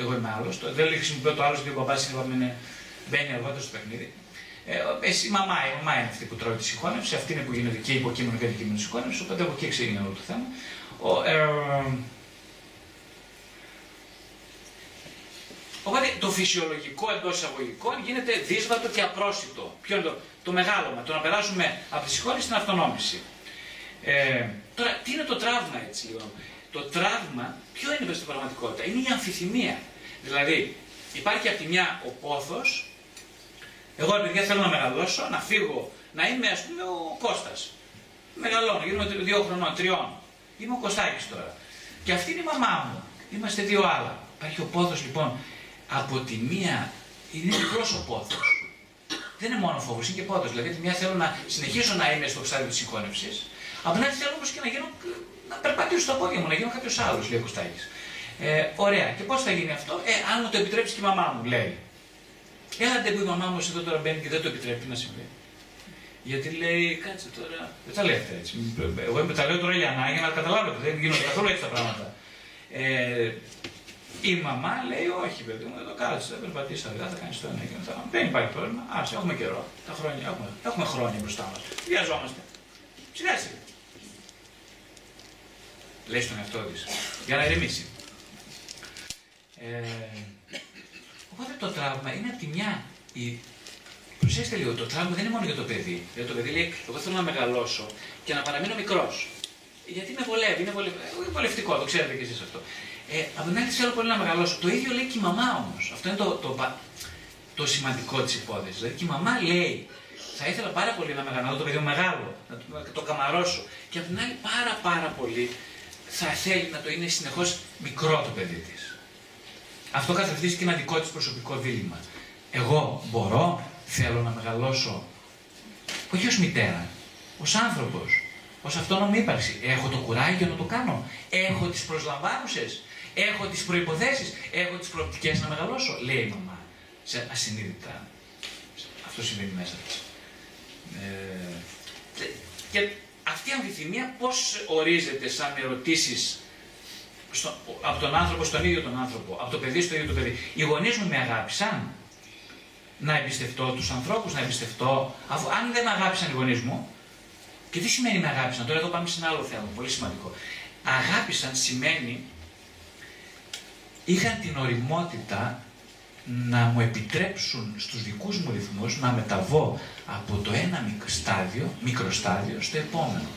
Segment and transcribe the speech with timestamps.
[0.00, 0.74] εγώ είμαι άλλος.
[0.74, 2.54] Δεν χρησιμοποιώ το άλλος γιατί ο μπαμπάς είναι
[3.10, 4.12] μπαίνει αργότερα στο παιχνίδι.
[4.66, 7.52] Ε, εσύ, η μαμά, η μαμά είναι αυτή που τρώει τη συγχώνευση, αυτή είναι που
[7.52, 10.46] γίνεται και υποκείμενο και αντικείμενο συγχώνευση, οπότε από εκεί ξεκινάει όλο το θέμα.
[11.00, 11.46] Ο, ε,
[15.88, 19.76] Οπότε το φυσιολογικό εντός εισαγωγικών γίνεται δύσβατο και απρόσιτο.
[19.82, 23.20] Ποιο είναι το, το μεγάλωμα, το να περάσουμε από τη συγχώρηση στην αυτονόμηση.
[24.04, 26.30] Ε, τώρα, τι είναι το τραύμα έτσι λοιπόν;
[26.72, 29.78] Το τραύμα, ποιο είναι στην πραγματικότητα, είναι η αμφιθυμία.
[30.22, 30.76] Δηλαδή,
[31.12, 32.90] υπάρχει από τη μια ο πόθος,
[33.96, 37.70] εγώ παιδιά θέλω να μεγαλώσω, να φύγω, να είμαι ας πούμε ο Κώστας.
[38.34, 40.08] Μεγαλώνω, γίνομαι δύο χρονών, τριών.
[40.58, 41.56] Είμαι ο Κωστάκης τώρα.
[42.04, 43.02] Και αυτή είναι η μαμά μου.
[43.36, 44.18] Είμαστε δύο άλλα.
[44.36, 45.36] Υπάρχει ο πόθος λοιπόν
[45.88, 46.92] από τη μία
[47.32, 48.46] είναι μικρός ο πόθος.
[49.38, 50.50] Δεν είναι μόνο φόβο, είναι και πόθος.
[50.50, 53.46] Δηλαδή, τη μία θέλω να συνεχίσω να είμαι στο στάδιο της συγχώνευσης,
[53.82, 54.88] από την άλλη θέλω όμω και να γίνω,
[55.50, 57.84] να περπατήσω στα πόδια μου, να γίνω κάποιος άλλος, λέει ο Κωστάκης.
[58.40, 59.08] Ε, ωραία.
[59.16, 61.70] Και πώς θα γίνει αυτό, ε, αν μου το επιτρέψει και η μαμά μου, λέει.
[62.84, 65.26] Έλατε που η μαμά μου εδώ τώρα μπαίνει και δεν το επιτρέπει να συμβεί.
[66.30, 67.60] Γιατί λέει, κάτσε τώρα.
[67.86, 68.52] Δεν τα λέει αυτά έτσι.
[69.08, 70.76] Εγώ τα λέω τώρα για να, για να καταλάβετε.
[70.84, 72.04] Δεν γίνονται καθόλου έτσι τα πράγματα.
[72.72, 73.32] Ε,
[74.30, 77.62] η μαμά λέει, Όχι, παιδί μου, εδώ κάτσε, δεν περπατήσει αργά, θα κάνεις το ένα
[77.70, 78.06] και το άλλο.
[78.14, 78.82] Δεν υπάρχει πρόβλημα.
[78.98, 79.62] Άσε, έχουμε καιρό.
[79.88, 81.60] Τα χρόνια, έχουμε, έχουμε χρόνια μπροστά μας.
[81.92, 82.40] Βιαζόμαστε.
[83.18, 83.60] Σιγά σιγά.
[86.08, 86.86] Λέει στον εαυτό της.
[87.26, 87.86] Για να ηρεμήσει.
[89.60, 89.82] Ε,
[91.32, 92.82] οπότε το τραύμα είναι από τη μια.
[93.12, 93.38] Η...
[94.20, 96.06] Προσέξτε λίγο, το τραύμα δεν είναι μόνο για το παιδί.
[96.14, 97.86] Γιατί το παιδί λέει: Εγώ θέλω να μεγαλώσω
[98.24, 99.26] και να παραμείνω μικρός.
[99.86, 100.74] Γιατί με βολεύει, είναι
[101.32, 102.60] βολευτικό, το ξέρετε κι εσείς αυτό.
[103.10, 104.56] Ε, από την άλλη θέλω πολύ να μεγαλώσω.
[104.60, 105.90] Το ίδιο λέει και η μαμά όμως.
[105.94, 106.50] Αυτό είναι το, το,
[107.54, 108.80] το σημαντικό της υπόθεσης.
[108.80, 109.86] Δηλαδή και η μαμά λέει,
[110.38, 113.62] θα ήθελα πάρα πολύ να μεγαλώσω το παιδί μου μεγάλο, να το, να το καμαρώσω.
[113.90, 115.50] Και από την άλλη πάρα πάρα πολύ
[116.08, 118.96] θα θέλει να το είναι συνεχώς μικρό το παιδί της.
[119.90, 122.00] Αυτό καθ' και ένα δικό της προσωπικό δίλημα.
[122.50, 125.04] Εγώ μπορώ, θέλω να μεγαλώσω,
[126.14, 126.88] όχι ως μητέρα,
[127.38, 128.22] ως άνθρωπος,
[128.62, 129.60] ως αυτόνομη ύπαρξη.
[129.62, 131.04] Έχω το κουράγιο να το κάνω.
[131.30, 132.82] Έχω τις προσλαμβάνουσες.
[133.14, 136.58] Έχω τις προποθέσει, έχω τις προοπτικές να μεγαλώσω, λέει η μαμά.
[137.04, 138.06] Σε ασυνείδητα.
[139.06, 140.02] Αυτό συμβαίνει μέσα της.
[141.02, 142.28] Ε,
[142.72, 142.88] και
[143.32, 146.38] αυτή η αμφιθυμία πώς ορίζεται σαν ερωτήσεις
[147.82, 150.38] από τον άνθρωπο στον ίδιο τον άνθρωπο, από το παιδί στο ίδιο το παιδί.
[150.54, 151.92] Οι γονείς μου με αγάπησαν.
[153.00, 155.14] Να εμπιστευτώ τους ανθρώπους, να εμπιστευτώ.
[155.28, 156.88] Αφού, αν δεν με αγάπησαν οι γονείς μου,
[157.70, 160.32] και τι σημαίνει με αγάπησαν, τώρα εδώ πάμε σε ένα άλλο θέμα, πολύ σημαντικό.
[160.84, 162.24] Αγάπησαν σημαίνει
[164.04, 165.62] είχαν την οριμότητα
[166.50, 172.76] να μου επιτρέψουν στους δικούς μου ρυθμούς να μεταβώ από το ένα στάδιο, μικροστάδιο στο
[172.76, 173.28] επόμενο.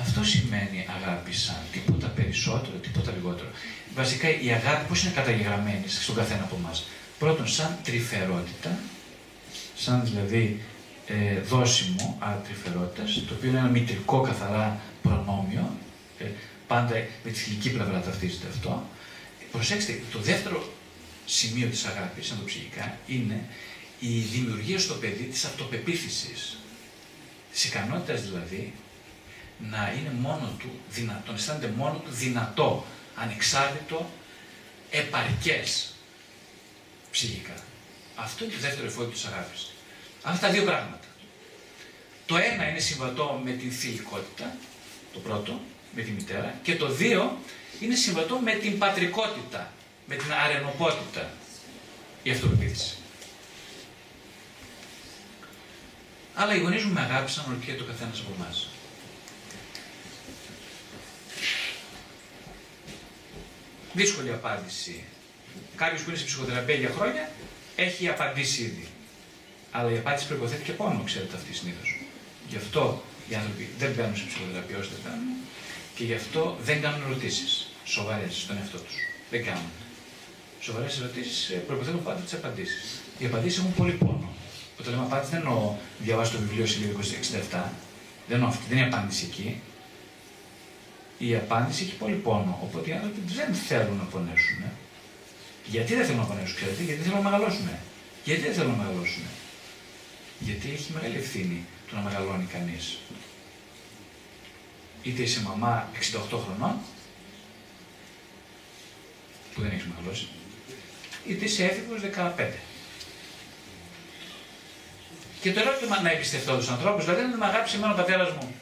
[0.00, 3.48] Αυτό σημαίνει αγάπη σαν τίποτα περισσότερο, τίποτα λιγότερο.
[3.94, 6.86] Βασικά η αγάπη πώς είναι καταγεγραμμένη στον καθένα από εμάς;
[7.18, 8.78] Πρώτον σαν τρυφερότητα,
[9.76, 10.60] σαν δηλαδή
[11.06, 15.70] ε, δόσιμο ατρυφερότητας, το οποίο είναι ένα μητρικό καθαρά προνόμιο,
[16.18, 16.24] ε,
[16.66, 18.82] πάντα με τη θηλυκή πλευρά ταυτίζεται αυτό,
[19.52, 20.72] Προσέξτε, το δεύτερο
[21.26, 23.48] σημείο της αγάπης, σαν το ψυχικά, είναι
[24.00, 26.56] η δημιουργία στο παιδί της αυτοπεποίθησης.
[27.52, 28.72] Της ικανότητας δηλαδή
[29.70, 34.10] να είναι μόνο του δυνατό, να αισθάνεται μόνο του δυνατό, ανεξάρτητο,
[34.90, 35.94] επαρκές
[37.10, 37.54] ψυχικά.
[38.14, 39.70] Αυτό είναι το δεύτερο εφόδιο της αγάπης.
[40.22, 41.06] Αυτά τα δύο πράγματα.
[42.26, 44.56] Το ένα είναι συμβατό με την θηλυκότητα,
[45.12, 45.60] το πρώτο,
[45.94, 47.38] με τη μητέρα, και το δύο
[47.80, 49.72] είναι συμβατό με την πατρικότητα,
[50.06, 51.30] με την αρενοπότητα
[52.22, 52.96] η αυτοπεποίθηση.
[56.34, 58.68] Αλλά οι γονείς μου με αγάπησαν όλο το καθένας από εμάς.
[63.92, 65.04] Δύσκολη απάντηση.
[65.76, 67.30] Κάποιος που είναι σε ψυχοθεραπεία για χρόνια
[67.76, 68.88] έχει απαντήσει ήδη.
[69.70, 72.00] Αλλά η απάντηση προποθέτει και πόνο, ξέρετε αυτή συνήθως.
[72.48, 75.12] Γι' αυτό οι άνθρωποι δεν μπαίνουν σε ψυχοθεραπεία όσο δεν
[75.94, 78.94] και γι' αυτό δεν κάνουν ερωτήσεις σοβαρές στον εαυτό τους.
[79.30, 79.70] Δεν κάνουν.
[80.66, 83.00] Σοβαρές ερωτήσεις ε, προποθέτουν πάντα τις απαντήσεις.
[83.18, 84.28] Οι απαντήσεις έχουν πολύ πόνο.
[84.80, 87.70] Όταν λέμε απάντηση δεν εννοώ διαβάσει το βιβλίο σελίδα 67.
[88.26, 89.60] Δεν εννοώ αυτή, δεν είναι η απάντηση εκεί.
[91.18, 92.58] Η απάντηση έχει πολύ πόνο.
[92.62, 94.62] Οπότε οι άνθρωποι δεν θέλουν να πονέσουν.
[95.66, 97.68] Γιατί δεν θέλουν να πονέσουν, ξέρετε, γιατί θέλουν να μεγαλώσουν.
[98.24, 99.24] Γιατί δεν θέλουν να μεγαλώσουν.
[100.38, 102.98] Γιατί έχει μεγάλη ευθύνη το να μεγαλώνει κανείς.
[105.02, 105.88] Είτε είσαι μαμά
[106.32, 106.74] 68 χρονών,
[109.54, 110.26] που δεν έχεις μεγαλώσει,
[111.28, 111.94] είτε είσαι έφηβο
[112.38, 112.48] 15.
[115.40, 118.30] Και το ερώτημα να εμπιστευτώ τους ανθρώπους, δηλαδή αν δεν με αγάπησε εμένα ο πατέρας
[118.32, 118.54] μου,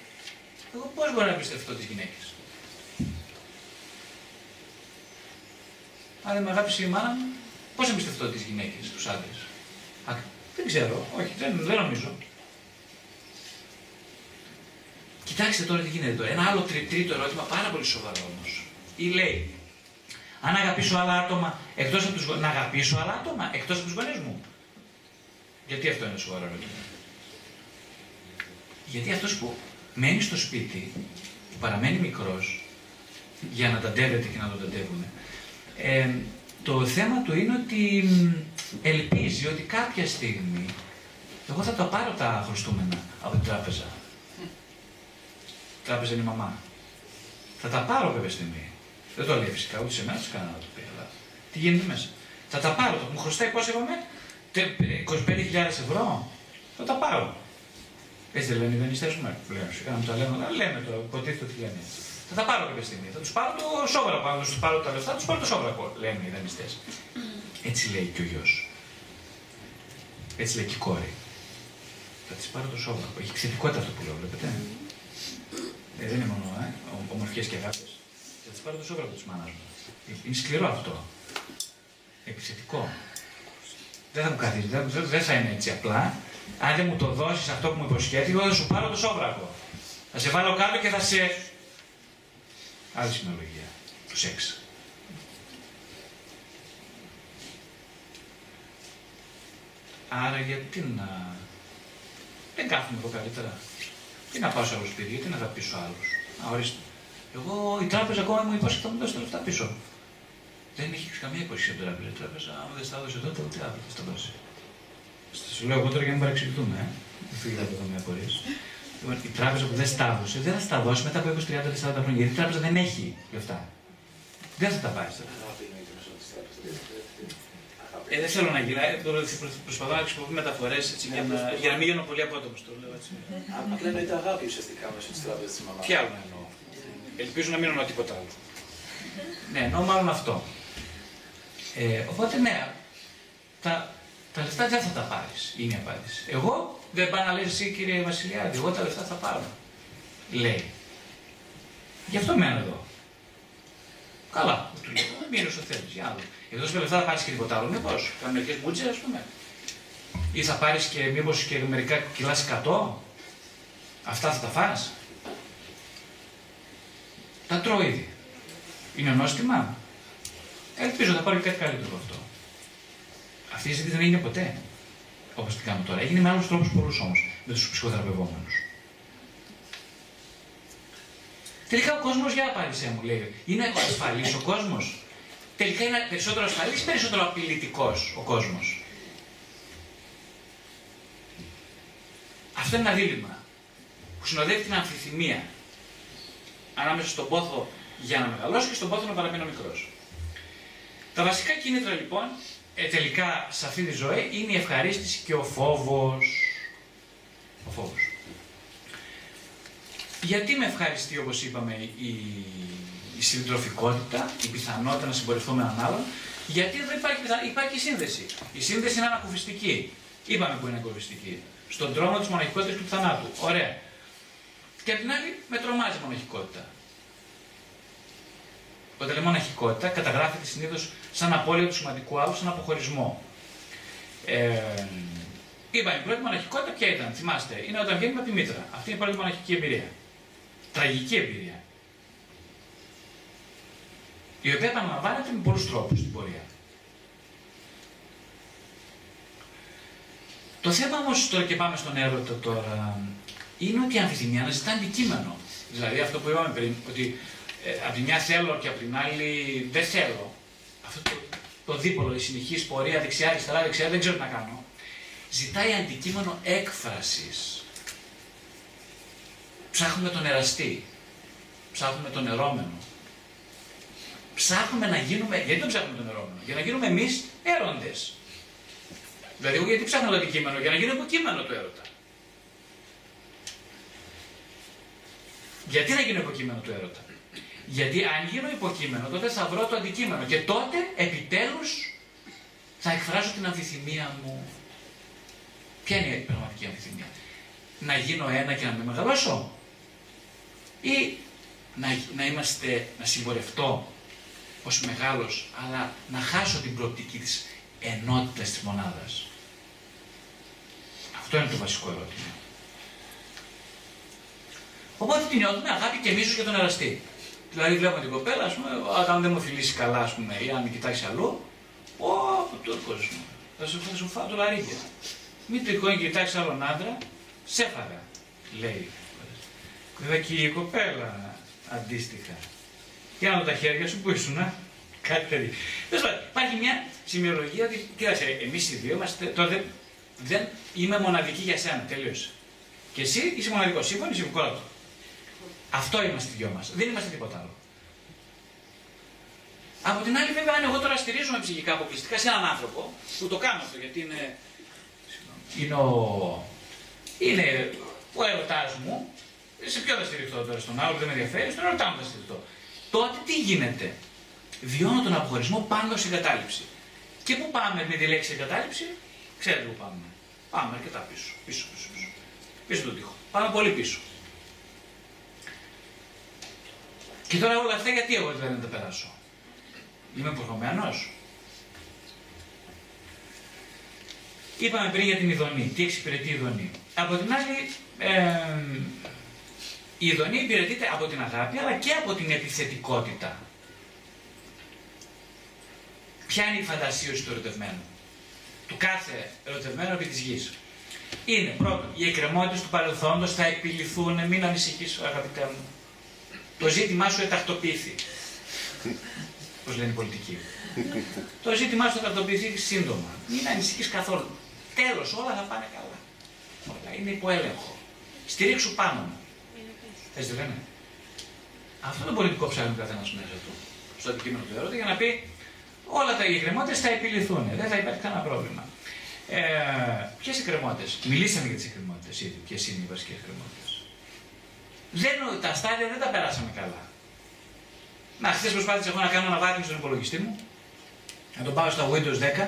[0.75, 2.35] εγώ πώς μπορώ να εμπιστευτώ τις γυναίκες;
[6.23, 7.27] Αν δεν με αγάπησε η μάνα μου,
[7.77, 9.39] πώς εμπιστευτώ τις γυναίκες, τους άντρες;
[10.57, 12.13] Δεν ξέρω, όχι, δεν, δεν νομίζω.
[15.25, 16.31] Κοιτάξτε τώρα τι γίνεται τώρα.
[16.31, 18.67] Ένα άλλο τρίτο ερώτημα, πάρα πολύ σοβαρό όμως.
[18.97, 19.54] Ή λέει,
[20.47, 24.19] αν αγαπήσω άλλα άτομα, εκτός από τους, να αγαπήσω άλλα άτομα εκτός από τους γονείς
[24.19, 24.41] μου.
[25.67, 26.79] Γιατί αυτό είναι σοβαρό ερώτημα.
[28.87, 29.57] Γιατί αυτός που
[29.95, 30.93] μένει στο σπίτι,
[31.51, 32.65] που παραμένει μικρός,
[33.53, 35.07] για να ταντεύεται και να το ταντεύουμε,
[35.79, 36.09] ε,
[36.63, 38.09] το θέμα του είναι ότι
[38.83, 40.67] ελπίζει ότι κάποια στιγμή
[41.49, 43.85] εγώ θα τα πάρω τα χρωστούμενα από την τράπεζα.
[45.83, 46.53] Η τράπεζα είναι η μαμά.
[47.59, 48.69] Θα τα πάρω κάποια στιγμή.
[49.17, 51.05] Δεν το λέει φυσικά ούτε σε μένα, ούτε σε κανένα το πει, αλλά
[51.53, 52.09] τι γίνεται μέσα.
[52.53, 52.97] Θα τα πάρω.
[53.13, 53.95] Μου χρωστάει πόσο είπαμε,
[54.55, 56.31] 25.000 ευρώ.
[56.77, 57.27] Θα τα πάρω.
[58.37, 59.71] Έτσι δεν λένε οι δανειστές μου, πλέον.
[59.77, 61.81] Σιγά να τα λέμε, λέμε το, υποτίθεται ότι λένε.
[62.29, 63.09] Θα τα πάρω κάποια στιγμή.
[63.17, 64.27] Θα τους πάρω το σόβρακο.
[64.29, 66.71] Αν τους πάρω τα λεφτά, τους πάρω το σόβρακο, λένε οι δανειστές.
[67.71, 68.53] Έτσι λέει και ο γιος.
[70.43, 71.11] Έτσι λέει και η κόρη.
[72.29, 73.17] Θα της πάρω το σόβρακο.
[73.23, 74.47] Έχει ξετικότητα αυτό που λέω, βλέπετε.
[76.01, 76.67] Ε, δεν είναι μόνο ε,
[77.15, 77.94] ομορφιές και αγάπη.
[78.65, 80.17] Θα τη πάρω το σόβρακο της μάνας μου.
[80.25, 81.05] Είναι σκληρό αυτό.
[82.25, 82.89] Επιθετικό.
[84.13, 86.15] Δεν θα μου καθίσει, δεν, δεν θα είναι έτσι απλά.
[86.61, 89.51] Αν δεν μου το δώσεις αυτό που μου υποσχέθηκε, εγώ θα σου πάρω το σόβρακο.
[90.13, 91.37] Θα σε βάλω κάτω και θα σε.
[92.95, 93.69] Άλλη σημειολογία.
[94.09, 94.61] Το σεξ.
[100.09, 101.37] Άρα γιατί να.
[102.57, 103.59] Δεν κάθομαι εδώ καλύτερα.
[104.33, 106.53] Τι να πάω σε άλλο σπίτι, γιατί να θα πείσω άλλου.
[106.53, 106.79] ορίστε.
[107.37, 107.55] Εγώ
[107.85, 109.67] η τράπεζα ακόμα μου υπόσχεται θα μου δώσει τα λεφτά πίσω.
[110.79, 112.09] Δεν έχει καμία υπόσχεση από την τράπεζα.
[112.15, 114.31] Η τράπεζα, άμα δεν στα δώσει τότε, ούτε αύριο θα στα δώσει.
[115.57, 116.77] Σα λέω εγώ τώρα για να μην παρεξηγηθούμε.
[116.85, 116.87] Ε.
[117.31, 118.35] Δεν φύγετε από εδώ με απορίες.
[118.99, 121.99] Λοιπόν, η τράπεζα που δεν στα δώσει, δεν θα στα δώσει μετά από 20, 30,
[121.99, 122.21] 40 χρόνια.
[122.21, 123.05] Γιατί η τράπεζα δεν έχει
[123.37, 123.59] λεφτά.
[124.61, 125.17] Δεν θα τα πάρεις.
[128.13, 128.85] Ε, δεν θέλω να γυρνάω.
[128.85, 129.01] Ε,
[129.69, 130.85] προσπαθώ να χρησιμοποιώ μεταφορές
[131.15, 132.61] για, να, για να μην γίνω πολύ απότομος.
[132.67, 133.11] Το λέω έτσι.
[133.73, 135.83] Απλά εννοείται αγάπη ουσιαστικά μέσα στι τράπεζε της μαμάς.
[135.87, 136.44] Τι άλλο να εννοώ.
[137.17, 138.27] Ελπίζω να μην εννοώ τίποτα άλλο.
[139.53, 140.43] ναι, εννοώ μάλλον αυτό.
[141.77, 142.69] Ε, οπότε ναι,
[143.63, 143.95] τα,
[144.35, 145.55] τα λεφτά δεν θα τα πάρεις.
[145.59, 146.25] Είναι η απάντηση.
[146.29, 149.43] Εγώ δεν πάω να λες εσύ κύριε Βασιλιάδη, εγώ τα λεφτά θα πάρω.
[150.31, 150.65] Λέει.
[152.07, 152.85] Γι' αυτό μένω εδώ.
[154.33, 155.93] Καλά, του λέω, μείνω όσο θέλεις.
[155.93, 156.21] Για να δω.
[156.51, 158.13] Εκτό λεφτά θα πάρεις και τίποτα άλλο, μήπως.
[158.21, 159.23] Κάνω μερικέ μπούτσε, ας πούμε.
[160.33, 162.35] Ή θα πάρεις και μήπως και μερικά κιλά
[162.65, 162.89] 100.
[164.05, 164.91] Αυτά θα τα φας.
[167.55, 168.09] Τα τρώω ήδη.
[168.97, 169.77] Είναι νόστιμα.
[170.77, 172.15] Ελπίζω να πάρω και κάτι καλύτερο από αυτό.
[173.55, 174.57] Αυτή η συζήτηση δεν έγινε ποτέ.
[175.35, 176.01] Όπως την κάνω τώρα.
[176.01, 177.31] Έγινε με άλλους τρόπους πολλούς όμως.
[177.45, 178.55] Με τους ψυχοθεραπευόμενους.
[181.69, 185.03] Τελικά ο κόσμος, για απάντησέ μου, λέει, είναι ασφαλής ο κόσμος;
[185.57, 188.85] Τελικά είναι περισσότερο ασφαλής ή περισσότερο απειλητικός ο κόσμος;
[192.55, 193.39] Αυτό είναι ένα δίλημα
[194.21, 195.43] που συνοδεύει την αμφιθυμία
[196.75, 197.69] ανάμεσα στον πόθο
[198.01, 199.89] για να μεγαλώσει και στον πόθο να παραμείνω μικρός.
[201.15, 202.25] Τα βασικά κίνητρα λοιπόν
[202.75, 206.25] ε, τελικά σε αυτή τη ζωή είναι η ευχαρίστηση και ο φόβος.
[207.69, 208.09] Ο φόβος.
[210.23, 212.09] Γιατί με ευχαριστεί όπως είπαμε η,
[213.19, 216.01] η συντροφικότητα, η πιθανότητα να συμπορευτώ με έναν άλλον,
[216.47, 218.27] γιατί εδώ υπάρχει, υπάρχει σύνδεση.
[218.53, 219.93] Η σύνδεση είναι ανακουφιστική.
[220.27, 221.43] Είπαμε που είναι ανακουφιστική.
[221.69, 223.27] Στον δρόμο της μοναχικότητας του θανάτου.
[223.41, 223.79] Ωραία.
[224.85, 226.67] Και απ' την άλλη με τρομάζει η μοναχικότητα.
[228.99, 233.23] Όταν λέμε μοναχικότητα, καταγράφεται συνήθως σαν απώλεια του σημαντικού άλλου, σαν αποχωρισμό.
[234.27, 234.87] Ε,
[235.71, 238.67] είπαμε, η πρώτη μοναχικότητα ποια ήταν, θυμάστε, είναι όταν βγαίνουμε από τη μήτρα.
[238.75, 239.89] Αυτή είναι η πρώτη μοναχική εμπειρία.
[240.73, 241.63] Τραγική εμπειρία.
[244.43, 246.43] Η οποία επαναλαμβάνεται με πολλούς τρόπους στην πορεία.
[250.61, 253.01] Το θέμα όμως τώρα και πάμε στον έρωτα τώρα,
[253.59, 255.37] είναι ότι η αμφιθυμία αναζητά αντικείμενο.
[255.73, 257.19] Δηλαδή αυτό που είπαμε πριν, ότι
[257.65, 259.31] ε, από τη μια θέλω και από την άλλη
[259.73, 260.35] δεν θέλω.
[260.87, 261.11] Αυτό το,
[261.67, 264.65] το δίπολο, η συνεχής πορεία δεξιά, αριστερά, δεξιά, δεν ξέρω τι να κάνω.
[265.31, 267.65] Ζητάει αντικείμενο έκφρασης.
[269.71, 270.85] Ψάχνουμε τον εραστή.
[271.73, 272.79] Ψάχνουμε τον ερώμενο.
[274.35, 277.93] Ψάχνουμε να γίνουμε, γιατί το ψάχνουμε τον ερώμενο, για να γίνουμε εμείς έρωτε.
[279.39, 281.84] Δηλαδή, εγώ γιατί ψάχνω το αντικείμενο, για να γίνω υποκείμενο του έρωτα.
[285.69, 287.01] Γιατί να γίνω υποκείμενο του έρωτα;
[287.67, 291.99] Γιατί αν γίνω υποκείμενο, τότε θα βρω το αντικείμενο και τότε επιτέλους
[292.79, 294.45] θα εκφράσω την αμφιθυμία μου.
[295.85, 297.07] Ποια είναι η πραγματική αμφιθυμία;
[297.79, 299.53] Να γίνω ένα και να με μεγαλώσω;
[300.81, 301.17] Ή
[301.75, 303.93] να, να είμαστε, να συμπορευτώ
[304.65, 307.45] ως μεγάλος, αλλά να χάσω την προοπτική της
[307.81, 309.27] ενότητας της μονάδας;
[311.21, 312.44] Αυτό είναι το βασικό ερώτημα.
[314.99, 317.01] Οπότε την νιώθουμε αγάπη και μίσος για τον εραστή.
[317.53, 318.69] Δηλαδή βλέπουμε την κοπέλα, ας πούμε,
[319.01, 321.45] όταν δεν μου φιλήσει καλά, ας πούμε, ή αν με κοιτάξει αλλού,
[321.99, 322.13] Ω,
[322.63, 323.25] Τούρκος μου,
[323.59, 324.77] θα σου, θα σου φάω το λαρίκια.
[325.47, 326.99] Μην τυχόν κοιτάξει άλλον άντρα,
[327.45, 328.01] σε έφαγα,
[328.61, 328.89] λέει.
[329.99, 331.37] Βέβαια και η κοπέλα
[331.71, 332.33] αντίστοιχα.
[333.19, 334.53] Για να δω τα χέρια σου που ήσουν, α;
[335.03, 335.53] κάτι τέτοιο.
[336.31, 339.63] Υπάρχει μια σημειολογία ότι, κοίταξε, εμείς οι δύο είμαστε, τώρα δεν,
[340.25, 342.29] δεν είμαι μοναδική για σένα, τελείωσε.
[342.95, 344.61] Και εσύ είσαι μοναδικός, σύμφωνο, είσαι το.
[345.81, 346.67] Αυτό είμαστε οι δυο μας.
[346.79, 347.55] Δεν είμαστε τίποτα άλλο.
[349.83, 353.37] Από την άλλη, βέβαια, αν εγώ τώρα στηρίζομαι ψυχικά αποκλειστικά σε έναν άνθρωπο, που το
[353.45, 354.21] κάνω αυτό γιατί είναι.
[355.61, 355.91] Είναι ο,
[357.19, 357.71] είναι
[358.15, 359.13] ο ερωτάς μου,
[359.65, 362.05] σε ποιο θα στηριχτώ τώρα, στον άλλο που δεν με ενδιαφέρει, στον ερωτά μου θα
[362.09, 362.39] στηριχτώ.
[362.91, 363.87] Τότε τι γίνεται;
[364.61, 366.63] Βιώνω τον αποχωρισμό πάνω στην κατάληψη.
[367.25, 368.87] Και πού πάμε με τη λέξη εγκατάλειψη,
[369.39, 370.07] ξέρετε πού πάμε.
[370.51, 371.31] Πάμε αρκετά πίσω.
[371.47, 372.09] Πίσω, πίσω, πίσω.
[372.69, 373.15] Πίσω τον τοίχο.
[373.31, 373.99] Πάμε πολύ πίσω.
[377.35, 379.07] Και τώρα όλα αυτά γιατί εγώ δεν τα περάσω;
[380.19, 380.95] Είμαι προχωμένο.
[384.59, 385.73] Είπαμε πριν για την ειδονή.
[385.75, 388.37] Τι εξυπηρετεί η ειδονή; Από την άλλη, ε,
[389.99, 393.37] η ειδονή υπηρετείται από την αγάπη αλλά και από την επιθετικότητα.
[396.27, 397.83] Ποια είναι η φαντασίωση του ερωτευμένου;
[398.69, 400.53] Του κάθε ερωτευμένου επί της γης.
[401.25, 405.65] Είναι πρώτον, οι εκκρεμότητες του παρελθόντος θα επιληθούν, μην ανησυχείς αγαπητέ μου.
[406.59, 407.95] Το ζήτημά σου ετακτοποιηθεί.
[409.65, 410.39] Πώς λένε οι πολιτικοί.
[411.43, 413.11] το ζήτημά σου θα τακτοποιηθεί σύντομα.
[413.29, 414.31] Μην ανησυχείς καθόλου.
[414.75, 415.99] Τέλος, όλα θα πάνε καλά.
[416.67, 417.77] Όλα είναι υπό έλεγχο.
[418.27, 419.19] Στηρίξου πάνω μου.
[420.17, 420.57] Έτσι δεν λένε;
[421.81, 423.53] Αυτό το πολιτικό ψάχνει ο καθένας μέσα του,
[424.01, 425.09] στο αντικείμενο του ερώτημα, για να πει
[425.87, 427.51] όλα τα εκκρεμότητες θα επιληθούν.
[427.61, 428.63] Δεν θα υπάρχει κανένα πρόβλημα.
[429.29, 429.41] Ε,
[430.21, 432.39] Ποιες εκκρεμότητες; Μιλήσαμε για τις εκκρεμότητες ήδη.
[432.49, 433.74] Ποιες είναι οι βασικές εκκρεμότητες;
[435.45, 436.83] Τα στάδια δεν τα περάσαμε καλά.
[438.23, 440.37] Να, χθες προσπάθησα εγώ να κάνω αναβάθμιση στον υπολογιστή μου,
[441.37, 442.47] να τον πάω στα Windows 10.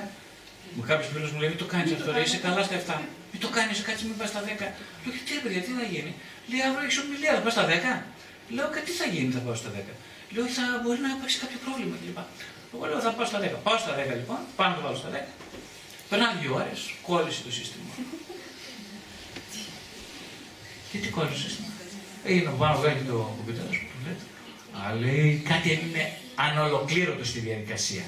[0.75, 2.95] Μου κάποιος φίλος μου λέει: Μην το κάνεις αυτό, ρε, είσαι καλά στα 7.
[3.33, 4.45] Μην το κάνεις, κάτσε μην πας στα 10.
[5.05, 6.13] Λέω: Τι παιδιά, τι θα γίνει.
[6.51, 7.69] Λέει: Αύριο έχεις ομιλία, θα πας στα 10.
[8.55, 9.79] Λέω: Τι θα γίνει, θα πάω στα 10.
[10.35, 12.19] Λέω: Θα μπορεί να υπάρξει κάποιο πρόβλημα κλπ.
[12.75, 13.47] Εγώ λέω: Θα πάω στα 10.
[13.67, 15.15] Πάω στα 10 λοιπόν, πάνω το βάλω στα 10.
[16.11, 17.91] Περνάνε δύο ώρες, κόλλησε το σύστημα.
[20.91, 21.71] Και τι κόλλησε το σύστημα;
[22.27, 24.25] Έγινε από πάνω βγάλει το κομπιούτερ, που λέτε.
[24.83, 26.03] Αλλά λέει κάτι έμεινε
[26.35, 28.05] ανολοκλήρωτο στη διαδικασία.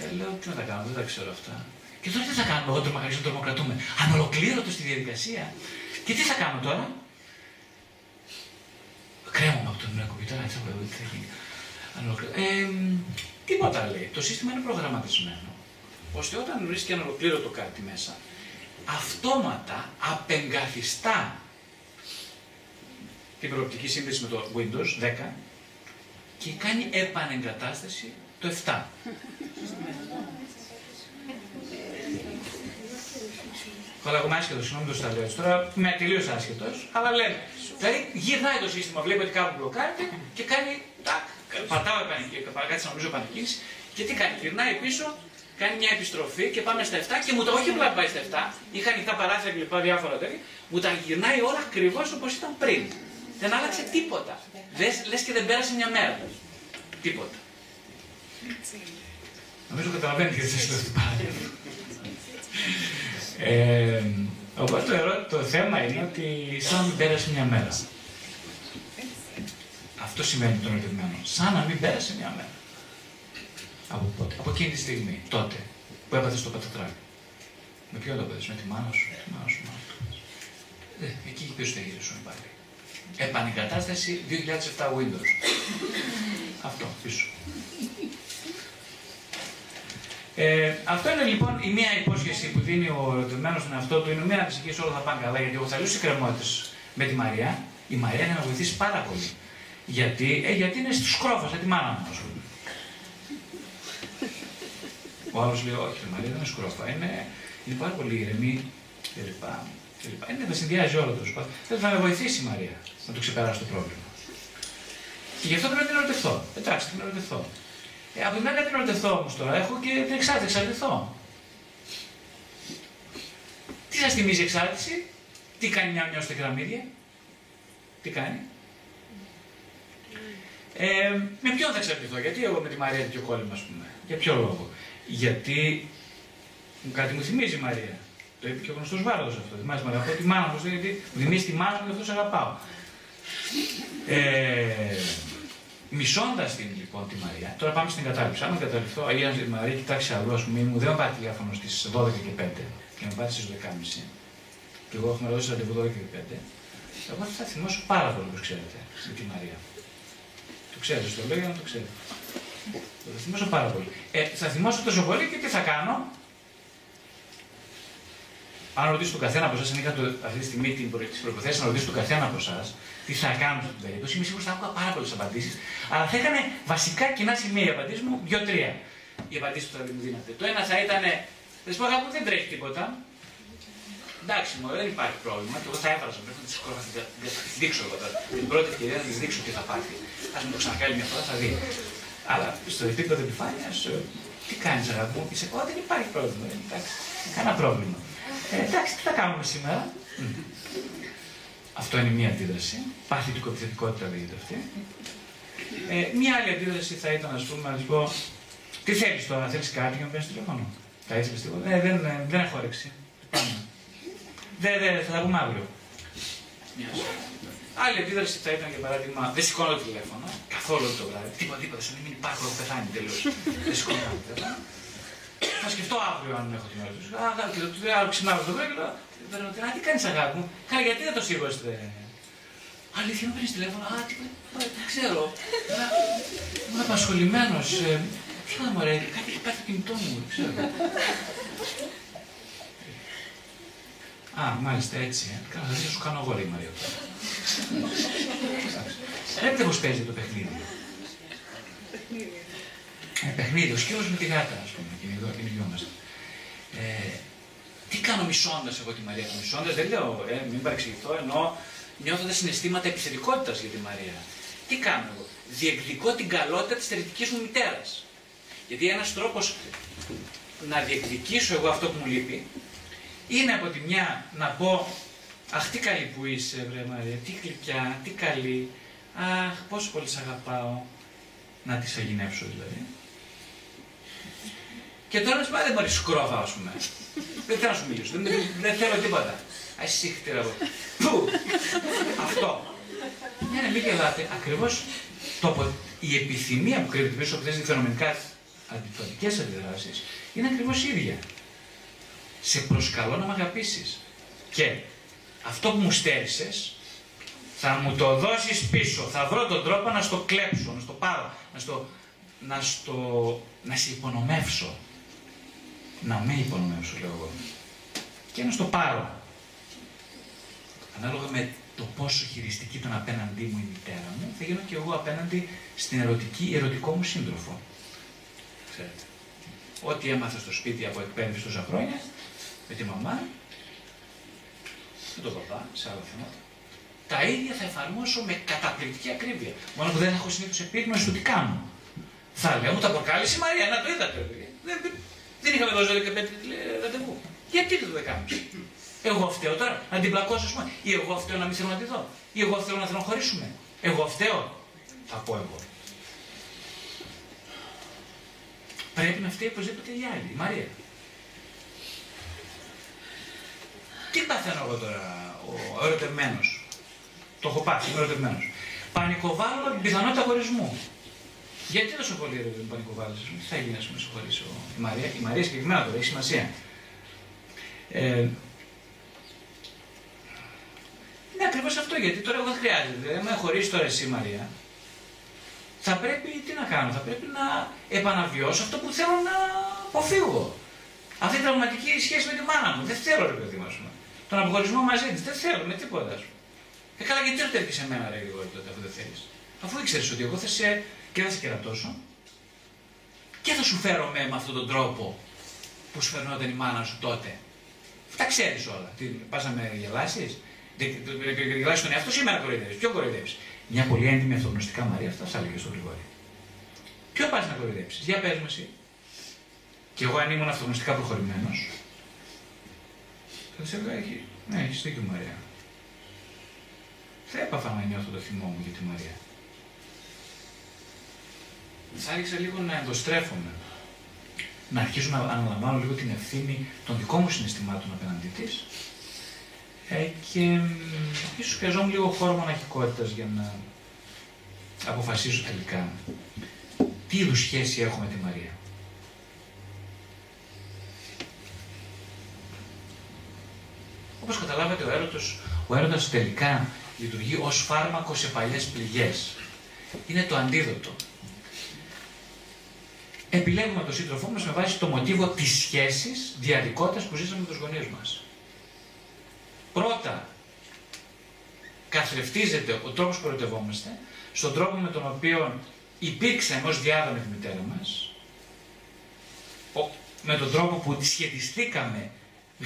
[0.00, 1.64] ε, λέω, τι να τα κάνω, δεν τα ξέρω αυτά.
[2.02, 3.74] Και τώρα τι θα κάνουμε, εγώ τρομοκρατήσω, τρομοκρατούμε.
[4.04, 5.54] Ανολοκλήρωτο στη διαδικασία.
[6.04, 6.84] Και τι θα κάνω τώρα;
[9.36, 11.28] Κρέμομαι από τον κομπιούτερ, έτσι θα τι θα γίνει.
[12.44, 12.68] Ε,
[13.46, 14.10] τίποτα λέει.
[14.14, 15.48] Το σύστημα είναι προγραμματισμένο
[16.12, 18.12] ώστε όταν βρίσκει ένα ολοκλήρωτο κάτι μέσα,
[18.84, 21.36] αυτόματα απεγκαθιστά
[23.40, 25.32] την προοπτική σύνδεση με το Windows 10
[26.38, 28.82] και κάνει επανεγκατάσταση το 7.
[34.04, 37.38] Καλά, εγώ είμαι άσχετος, συγγνώμη το λέω τώρα, είμαι τελείως άσχετος, αλλά λέμε.
[37.78, 40.82] Δηλαδή γυρνάει το σύστημα, βλέπει ότι κάπου μπλοκάρεται και κάνει.
[41.02, 41.24] Τάκ,
[41.68, 43.56] πατάω επανεκκίνηση, νομίζω επανεκκίνηση
[43.94, 45.04] και τι κάνει, γυρνάει πίσω,
[45.62, 48.54] κάνει μια επιστροφή και πάμε στα 7 και μου τα όχι απλά πάει στα 7,
[48.76, 50.38] είχα ανοιχτά παράθυρα και λοιπά διάφορα τέτοια,
[50.70, 52.82] μου τα γυρνάει όλα ακριβώς όπως ήταν πριν.
[53.40, 54.34] Δεν άλλαξε τίποτα.
[54.80, 56.14] Λες, λες και δεν πέρασε μια μέρα.
[57.04, 57.36] Τίποτα.
[59.70, 61.24] Νομίζω καταλαβαίνετε γιατί σας λέω αυτή
[63.50, 64.02] ε,
[64.56, 64.86] Οπότε
[65.30, 66.26] το, το θέμα είναι ότι
[66.60, 67.68] σαν να μην πέρασε μια μέρα.
[70.02, 71.16] Αυτό σημαίνει τον ερωτημένο.
[71.22, 72.48] Σαν να μην πέρασε μια μέρα.
[73.92, 75.56] Από πότε, από εκείνη τη στιγμή, τότε,
[76.08, 77.00] που έπαθε στο πατατράκι.
[77.92, 79.96] Με ποιον το πέθες, με τη μάνα σου, τη μάνα σου, μάνα σου.
[81.02, 82.46] Ε, εκεί ποιος θα γυρίσουν πάλι.
[83.16, 85.28] Επανεγκατάσταση 2007 Windows.
[86.68, 87.26] Αυτό, πίσω.
[90.36, 94.10] Ε, αυτό είναι λοιπόν η μία υπόσχεση που δίνει ο ερωτευμένος στον εαυτό του.
[94.10, 95.38] Είναι μία φυσική όλα θα πάνε καλά.
[95.40, 96.44] Γιατί εγώ θα λύσω κρεμότητε
[96.94, 97.64] με τη Μαρία.
[97.88, 99.28] Η Μαρία είναι να βοηθήσει πάρα πολύ.
[99.86, 102.41] Γιατί, ε, γιατί είναι στους κρόφου, σαν τη μάνα μου, ας πούμε.
[105.32, 106.84] Ο άλλος λέει: Όχι, η Μαρία δεν είναι σκρόφα.
[106.92, 107.10] Είναι,
[107.64, 108.52] είναι πάρα πολύ ηρεμή
[109.14, 109.44] κλπ.
[110.30, 111.48] Είναι, θα συνδυάζει όλο το σπάθο.
[111.68, 114.08] Θέλω να με βοηθήσει η Μαρία να το ξεπεράσει το πρόβλημα.
[115.40, 116.34] Και γι' αυτό πρέπει να την ερωτηθώ.
[116.58, 117.40] Εντάξει, την ερωτηθώ.
[118.14, 121.16] Ε, από την άλλη, την ερωτηθώ όμως τώρα, έχω και την εξάρτηση, εξαρτηθώ.
[123.90, 125.04] Τι σας θυμίζει η εξάρτηση,
[125.58, 126.84] τι κάνει μια μια στα γραμμίδια,
[128.02, 128.38] τι κάνει;
[130.76, 130.86] Ε,
[131.44, 133.84] με ποιον θα εξαρτηθώ, γιατί εγώ με τη Μαρία τέτοιο κόλλημα, ας πούμε.
[134.06, 134.70] Για ποιο λόγο.
[135.06, 135.88] Γιατί
[136.92, 137.94] κάτι μου θυμίζει η Μαρία.
[138.40, 139.56] Το είπε και ο γνωστός Βάροδο αυτό.
[139.60, 142.12] Θυμάσαι, Μαρία, από τη μάνα μου, γιατί μου θυμίζει τη μάνα μου και αυτό σε
[142.12, 142.50] αγαπάω.
[144.06, 144.96] Ε,
[145.94, 148.44] Μισώντας την λοιπόν τη Μαρία, τώρα πάμε στην κατάληψη.
[148.44, 152.10] Αν καταληφθώ, αν η Μαρία κοιτάξει αλλού, ας πούμε, μου δεν πάρει τηλέφωνο στις 12
[152.26, 152.64] και 5
[152.98, 154.02] και με πάρει στις 12.30
[154.88, 156.36] και εγώ έχουμε δώσει ραντεβού 12 και 5,
[157.10, 159.56] εγώ θα θυμώσω πάρα πολύ, όπως ξέρετε, με τη Μαρία.
[160.82, 161.92] Το ξέρετε, το λέω για να το ξέρετε.
[163.14, 163.88] Θα θυμώσω πάρα πολύ.
[164.18, 165.94] Ε, θα θυμώσω τόσο πολύ και τι θα κάνω,
[168.80, 169.90] αν ρωτήσω τον καθένα από εσάς, αν είχα
[170.28, 170.68] αυτή τη στιγμή
[171.12, 172.74] τις προποθέσει να ρωτήσω τον καθένα από εσάς,
[173.06, 175.54] τι θα κάνω σε αυτή την περίπτωση, είμαι σίγουρος ότι θα άκουγα πάρα πολλές απαντήσεις,
[175.92, 176.40] αλλά θα έκανε
[176.72, 178.70] βασικά κοινά σημεία οι απαντήσεις μου, δύο-τρία.
[179.32, 180.30] Οι απαντήσεις που θα μου δίνατε.
[180.40, 181.02] Το ένα θα ήταν,
[181.64, 182.82] δεν πω αγάπη, δεν τρέχει τίποτα.
[184.24, 185.56] Εντάξει, μου δεν υπάρχει πρόβλημα.
[185.62, 188.14] Και εγώ θα έβαζα μέχρι να τη δείξω εγώ τώρα.
[188.38, 189.94] Την πρώτη ευκαιρία να τη δείξω τι θα πάθει.
[190.34, 191.50] Α μου το ξανακάνει μια φορά, θα δει.
[192.32, 193.76] Αλλά στο επίπεδο επιφάνειας,
[194.48, 196.44] τι κάνεις, αγάπη μου, είσαι, δεν υπάρχει πρόβλημα.
[196.66, 196.92] Εντάξει,
[197.34, 197.98] κανένα πρόβλημα.
[198.52, 199.80] Ε, εντάξει, τι θα κάνουμε σήμερα;
[201.82, 202.76] Αυτό είναι μία αντίδραση.
[203.12, 204.56] Παθητικό επιθετικότητα λέγεται αυτή.
[205.94, 208.00] Ε, μία άλλη αντίδραση θα ήταν, ας πούμε, να πω,
[208.84, 210.62] τι θέλεις τώρα, θέλεις κάτι για να παίρνει τηλέφωνο.
[211.08, 212.88] Θα ήθελες τίποτα; Ε, δεν, δεν, δεν έχω όρεξη.
[213.30, 213.54] Πάμε.
[214.62, 215.64] Δεν, δεν, θα τα πούμε αύριο.
[217.84, 221.30] Άλλη αντίδραση θα ήταν για παράδειγμα, δεν σηκώνω το τηλέφωνο καθόλου το βράδυ.
[221.38, 223.18] Τίποτα, τίποτα, σου μην υπάρχω, έχω πεθάνει τελείως.
[223.66, 224.56] δεν σηκώνω το τηλέφωνο.
[225.62, 227.06] Θα σκεφτώ αύριο αν έχω την ώρα τους.
[227.22, 227.66] Α, και το
[227.98, 231.22] άλλο ξυπνάω το πρωί και λέω, Α, τι κάνεις αγάπη μου; Καλά, γιατί δεν το
[231.26, 231.72] σήκωστε.
[233.00, 234.14] Αλήθεια, με παίρνεις τηλέφωνο; Α, τι
[234.58, 235.22] δεν ξέρω.
[236.68, 237.68] Είμαι απασχολημένος.
[237.88, 237.94] Ε,
[238.46, 240.52] ποιο θα μου αρέσει, κάτι έχει πάει στο κινητό μου, δεν ξέρω.
[244.40, 245.24] Α, μάλιστα έτσι.
[245.34, 245.38] Ε.
[245.54, 246.70] Καλά, θα σου κάνω εγώ, λέει η Μαρία.
[249.40, 250.56] Βλέπετε πώ παίζει το παιχνίδι.
[253.26, 255.88] Ε, παιχνίδι, ο σκύλος με τη γάτα, ας πούμε, και εδώ κυνηγιόμαστε.
[256.80, 257.10] Ε,
[257.90, 261.56] τι κάνω μισώντας εγώ τη Μαρία του μισώντας, δεν λέω, ε, μην παρεξηγηθώ, ενώ
[262.04, 264.16] νιώθοντα συναισθήματα επιθετικότητας για τη Μαρία.
[264.68, 265.26] Τι κάνω εγώ,
[265.58, 268.04] διεκδικώ την καλότητα της θερητικής μου μητέρας.
[268.68, 269.54] Γιατί ένας τρόπος
[270.68, 272.46] να διεκδικήσω εγώ αυτό που μου λείπει
[273.28, 274.86] είναι από τη μια να πω
[275.54, 278.70] Αχ, τι καλή που είσαι, βρε Μαρία, τι γλυκιά, τι καλή.
[279.14, 280.82] Αχ, πόσο πολύ σε αγαπάω.
[281.64, 282.86] Να τη αγινεύσω δηλαδή.
[285.08, 286.72] Και τώρα σου δεν μπορεί σκρόφα, ας πούμε.
[287.46, 288.12] δεν θέλω να σου μιλήσω.
[288.14, 289.34] Δεν, δεν θέλω τίποτα.
[289.82, 290.54] Α σύχτηρα εγώ.
[290.98, 291.28] Πού!
[292.26, 292.74] Αυτό.
[293.52, 294.28] Ναι, ναι, μην γελάτε.
[294.38, 294.82] Ακριβώς
[296.00, 298.16] η επιθυμία που κρύβεται πίσω από αυτές τις φαινομενικά
[298.68, 300.02] αντιφατικές αντιδράσεις
[300.34, 301.18] είναι ακριβώς ίδια.
[302.42, 304.00] Σε προσκαλώ να με αγαπήσεις.
[304.50, 304.76] Και
[305.42, 306.72] αυτό που μου στέρισες,
[307.56, 309.02] θα μου το δώσεις πίσω.
[309.02, 311.88] Θα βρω τον τρόπο να στο κλέψω, να στο πάρω, να στο,
[312.40, 314.76] να στο, να σε υπονομεύσω
[316.04, 317.30] να με υπονομεύσω, λέω εγώ.
[318.32, 319.20] Και να στο πάρω.
[320.98, 324.92] Ανάλογα με το πόσο χειριστική ήταν απέναντί μου η μητέρα μου, θα γίνω και εγώ
[324.92, 327.60] απέναντι στην ερωτική, ερωτικό μου σύντροφο.
[328.72, 329.02] Ξέρετε.
[329.82, 332.00] Ό,τι έμαθα στο σπίτι από εκπαίδευση τόσα χρόνια,
[332.72, 333.16] με τη μαμά,
[335.16, 336.38] με τον παπά, σε άλλα θέματα,
[337.12, 339.52] τα ίδια θα εφαρμόσω με καταπληκτική ακρίβεια.
[339.76, 341.56] Μόνο που δεν έχω συνήθως επίγνωση του τι κάνω.
[342.42, 344.18] Θα λέω, μου τα προκάλεσε η Μαρία, να το είδατε.
[344.66, 344.76] Δεν,
[345.42, 347.14] δεν είχαμε δώσει 15 ραντεβού.
[347.54, 348.26] Γιατί δεν το κάνουμε.
[349.10, 350.70] Εγώ φταίω τώρα να την πλακώσω, ας πούμε.
[350.82, 352.00] Ή εγώ φταίω να μην θέλω να τη δω.
[352.32, 353.46] Ή εγώ φταίω να θέλω να χωρίσουμε.
[353.82, 354.40] Εγώ φταίω.
[355.10, 355.56] Θα πω εγώ.
[358.94, 360.68] Πρέπει να φταίει οπωσδήποτε η άλλη, η Μαρία.
[364.12, 365.02] Τι παθαίνω εγώ τώρα,
[365.80, 366.64] ο ερωτευμένος.
[367.40, 368.50] Το έχω πάθει, είμαι ερωτευμένος.
[368.92, 370.78] Πανικοβάλλω την πιθανότητα χωρισμού.
[371.68, 374.44] Γιατί τόσο πολύ ρε δεν πανικοβάλλεις, τι θα γίνει, ας πούμε, συγχωρήσω.
[374.78, 376.44] Η Μαρία, η Μαρία συγκεκριμένα τώρα έχει σημασία.
[377.90, 378.28] Ε,
[381.32, 382.96] είναι ακριβώς αυτό, γιατί τώρα εγώ δεν χρειάζεται.
[383.00, 384.48] Δηλαδή, αν με χωρίσεις τώρα εσύ, Μαρία,
[385.80, 387.46] θα πρέπει, τι να κάνω, θα πρέπει να
[387.98, 389.36] επαναβιώσω αυτό που θέλω να
[389.88, 390.54] αποφύγω.
[391.24, 392.82] Αυτή η τραυματική σχέση με τη μάνα μου.
[392.90, 393.66] Δεν θέλω, ρε παιδί μου,
[394.32, 395.22] Τον αποχωρισμό μαζί της.
[395.28, 396.14] Δεν θέλω με τίποτα.
[396.98, 399.20] Ε, καλά, γιατί δεν σε μένα, ρε Γρηγόρη, τότε, αφού δεν θέλεις.
[399.64, 401.90] Αφού ήξερες ότι εγώ θα σε και θα σε κερατώσω
[403.42, 405.18] και θα σου φέρω με, με αυτόν τον τρόπο
[405.92, 407.30] που σου φερνόταν η μάνα σου τότε.
[408.16, 408.90] Τα ξέρεις όλα.
[408.96, 410.38] Τι, πας να με γελάσεις,
[411.58, 413.36] γελάσεις τον εαυτό σήμερα κοροϊδεύεις; Ποιο κοροϊδεύεις;
[413.68, 416.04] Μια πολύ έντιμη αυτογνωστικά Μαρία, αυτά σας έλεγε στον Γρηγόρη.
[417.12, 418.68] Ποιο πας να κοροϊδέψεις, για πες μου εσύ.
[419.94, 421.58] Και εγώ αν ήμουν αυτογνωστικά προχωρημένος,
[423.56, 425.36] θα τη έλεγα, έχει, ναι, έχεις δίκιο Μαρία.
[427.26, 429.16] Θα έπαθα να νιώθω το θυμό μου για τη Μαρία.
[431.96, 433.52] θα άρχισα λίγο να ενδοστρέφομαι.
[434.68, 438.64] Να αρχίσω να αναλαμβάνω λίγο την ευθύνη των δικών μου συναισθημάτων απέναντί της.
[439.88, 440.60] Ε, και
[441.38, 443.54] ίσως χρειαζόμουν λίγο χώρο μοναχικότητας για να
[444.86, 445.88] αποφασίσω τελικά
[447.08, 448.50] τι είδους σχέση έχω με τη Μαρία.
[454.22, 456.66] Όπως καταλάβατε, ο έρωτος, ο έρωτας τελικά
[456.98, 459.36] λειτουργεί ως φάρμακος σε παλιές πληγές.
[460.06, 460.90] Είναι το αντίδοτο.
[463.30, 467.56] Επιλέγουμε τον σύντροφό μας με βάση το μοτίβο της σχέσης διαδικότητας που ζήσαμε με τους
[467.56, 468.22] γονείς μας.
[469.72, 470.28] Πρώτα,
[471.88, 473.98] καθρεφτίζεται ο τρόπος που ερωτευόμαστε,
[474.32, 475.60] στον τρόπο με τον οποίο
[475.98, 478.12] υπήρξαμε ως διάδομε τη μητέρα μας,
[480.22, 482.10] με τον τρόπο που τη σχετιστήκαμε,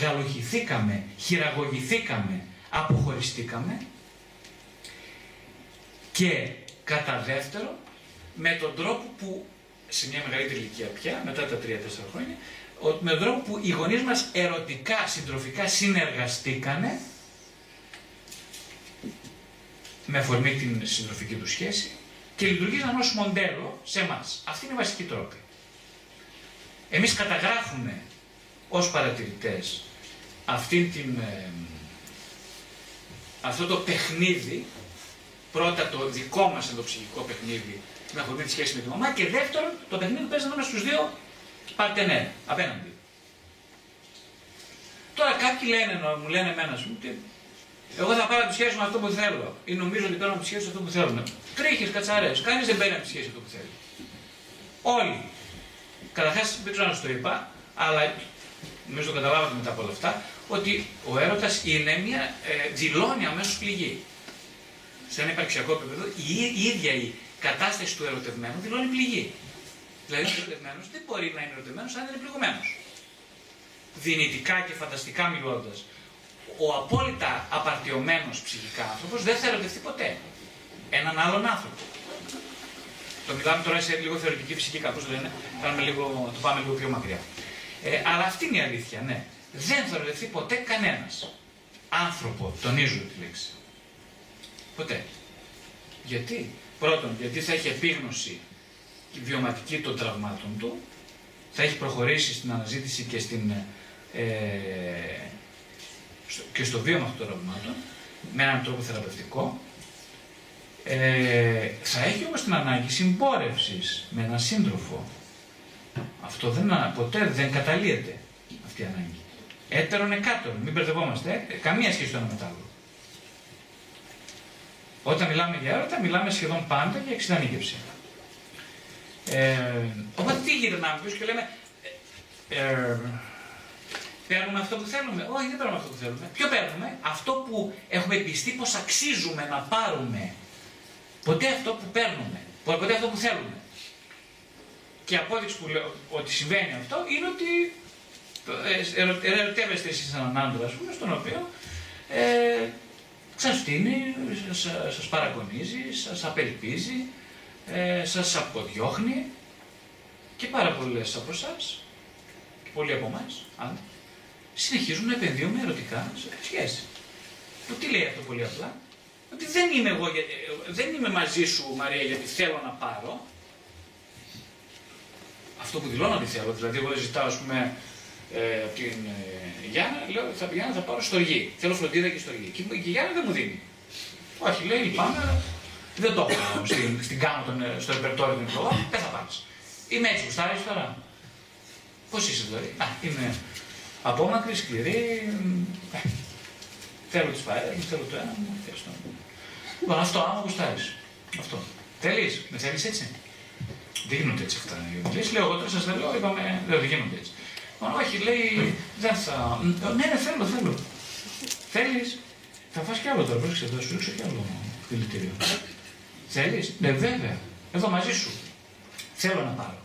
[0.00, 3.80] γαλοχηθήκαμε, χειραγωγηθήκαμε, αποχωριστήκαμε
[6.12, 6.48] και
[6.84, 7.78] κατά δεύτερο
[8.34, 9.46] με τον τρόπο που
[9.88, 11.60] σε μια μεγαλύτερη ηλικία πια, μετά τα 3-4
[12.12, 12.36] χρόνια,
[13.00, 17.00] με τον τρόπο που οι γονείς μας ερωτικά, συντροφικά συνεργαστήκανε
[20.06, 21.90] με αφορμή την συντροφική τους σχέση
[22.36, 24.24] και λειτουργήσαν ως μοντέλο σε εμά.
[24.44, 25.36] Αυτή είναι η βασική τρόπη.
[26.90, 28.02] Εμείς καταγράφουμε
[28.68, 29.85] ως παρατηρητές
[30.46, 31.50] αυτήν την, ε,
[33.40, 34.66] αυτό το παιχνίδι,
[35.52, 37.80] πρώτα το δικό μας ενδοψυχικό παιχνίδι
[38.12, 41.12] με αφορμή τη σχέση με τη μαμά και δεύτερον το παιχνίδι που παίζαμε στους δύο
[41.76, 42.90] παρτενέρ απέναντι.
[45.14, 46.98] Τώρα κάποιοι λένε, μου λένε εμένα, σου,
[47.98, 49.56] εγώ θα πάρω τη σχέση με αυτό που θέλω.
[49.64, 51.22] Ή νομίζω ότι παίρνω τη σχέση με αυτό που θέλουν.
[51.54, 52.40] Τρίχες, κατσαρές.
[52.40, 53.72] Κανείς δεν παίρνει τη σχέση αυτό που θέλει.
[54.82, 55.24] Όλοι.
[56.12, 58.12] Καταρχάς, δεν ξέρω αν σου το είπα, αλλά
[58.88, 62.34] νομίζω το καταλάβατε μετά από όλα αυτά, ότι ο έρωτας είναι μια.
[62.50, 64.04] Ε, δηλώνει αμέσως πληγή.
[65.08, 69.32] Σε ένα υπαρξιακό επίπεδο, η, η ίδια η κατάσταση του ερωτευμένου δηλώνει πληγή.
[70.06, 72.66] Δηλαδή, ο ερωτευμένος δεν μπορεί να είναι ερωτευμένος αν δεν είναι πληγωμένος.
[74.06, 75.84] Δυνητικά και φανταστικά μιλώντας,
[76.64, 80.16] ο απόλυτα απαρτιωμένος ψυχικά άνθρωπος δεν θα ερωτευτεί ποτέ
[80.90, 81.82] έναν άλλον άνθρωπο.
[83.26, 85.30] Το μιλάμε τώρα σε λίγο θεωρητική φυσική, κάπως λένε,
[85.62, 86.02] πάμε λίγο,
[86.34, 87.20] το πάμε λίγο πιο μακριά.
[87.86, 89.24] Ε, αλλά αυτή είναι η αλήθεια, ναι.
[89.52, 91.32] Δεν θα ερωτευτεί ποτέ κανένας
[91.88, 93.48] άνθρωπο, τονίζω τη λέξη.
[94.76, 95.04] Ποτέ.
[96.04, 98.38] Γιατί; Πρώτον, γιατί θα έχει επίγνωση
[99.24, 100.80] βιωματική των τραυμάτων του,
[101.52, 103.52] θα έχει προχωρήσει στην αναζήτηση και στην
[104.12, 104.22] ε,
[106.52, 107.74] και στο βίωμα αυτών των τραυμάτων,
[108.34, 109.60] με έναν τρόπο θεραπευτικό,
[110.84, 115.04] ε, θα έχει όμως την ανάγκη συμπόρευσης με έναν σύντροφο.
[116.24, 118.18] Αυτό δεν, ποτέ δεν καταλύεται
[118.66, 119.20] αυτή η ανάγκη.
[119.68, 122.64] Έτερον εκάτερον, μην μπερδευόμαστε, ε, καμία σχέση το ένα με το άλλο.
[125.02, 127.74] Όταν μιλάμε για έρωτα, μιλάμε σχεδόν πάντα για εξειδανίκευση.
[129.30, 129.56] Ε,
[130.16, 131.48] οπότε τι γυρνάμε και λέμε,
[132.48, 132.98] ε, ε
[134.28, 135.22] Παίρνουμε αυτό που θέλουμε.
[135.36, 136.26] Όχι, δεν παίρνουμε αυτό που θέλουμε.
[136.32, 140.32] Ποιο παίρνουμε, αυτό που έχουμε πιστεί πως αξίζουμε να πάρουμε.
[141.24, 142.40] Ποτέ αυτό που παίρνουμε.
[142.64, 143.56] Ποτέ αυτό που θέλουμε.
[145.06, 147.72] Και η απόδειξη που λέω ότι συμβαίνει αυτό είναι ότι
[149.24, 151.48] ε, ερωτεύεστε εσείς έναν άντρα, ας πούμε, στον οποίο
[152.08, 152.68] ε,
[153.36, 154.14] σας φτύνει,
[154.52, 154.60] σας,
[154.94, 157.04] σας παραγωνίζει, σας απελπίζει,
[157.72, 159.24] ε, σας αποδιώχνει
[160.36, 161.82] και πάρα πολλές από εσάς
[162.64, 163.42] και πολλοί από εμάς,
[164.54, 166.82] συνεχίζουν να επενδύουμε ερωτικά σε σχέση.
[167.68, 168.76] Το τι λέει αυτό πολύ απλά;
[169.32, 170.06] Ότι δεν είμαι εγώ,
[170.68, 173.26] δεν είμαι μαζί σου Μαρία γιατί θέλω να πάρω.
[175.66, 176.52] Αυτό που δηλώνω ότι θέλω.
[176.52, 177.58] Δηλαδή εγώ ζητάω ας πούμε
[178.34, 181.40] ε, από την ε, Γιάννα, λέω θα, Γιάννα θα πάρω στο γη.
[181.60, 182.48] Θέλω φροντίδα και στο γη.
[182.56, 183.58] Και, η Γιάννα δεν μου δίνει.
[184.38, 185.42] Όχι, λέει λυπάμαι,
[185.96, 189.36] δεν το έχω στην, στην κάνω τον, ε, στο ρεπερτόριο του υπουργού, δεν θα πάρεις.
[189.88, 190.86] Είμαι έτσι, γουστάρεις τώρα.
[192.10, 193.34] Πώς είσαι δηλαδή; Α, είμαι
[194.08, 195.00] Απόμακρη, σκληρή.
[197.10, 198.90] Θέλω τις φαέρε, θέλω το ένα, μου θες το
[199.80, 200.94] Λοιπόν, αυτό άμα γουστάρεις.
[201.38, 201.58] Αυτό.
[202.00, 203.08] Θέλεις, με θέλεις έτσι;
[204.08, 207.32] Δεν γίνονται έτσι αυτά οι Λέω εγώ τώρα σα λέω, είπαμε, λέω δεν γίνονται έτσι.
[207.80, 209.60] Μα όχι, λέει, δεν θα.
[209.98, 210.74] Ναι, ναι, θέλω, θέλω.
[211.70, 212.18] Θέλεις,
[212.74, 214.44] θα φας κι άλλο τώρα, πρόσεξε εδώ, σου ρίξω κι άλλο
[214.88, 215.30] δηλητήριο.
[216.28, 217.36] Θέλεις, ναι, βέβαια.
[217.72, 218.30] Εδώ μαζί σου.
[219.14, 219.78] Θέλω να πάρω.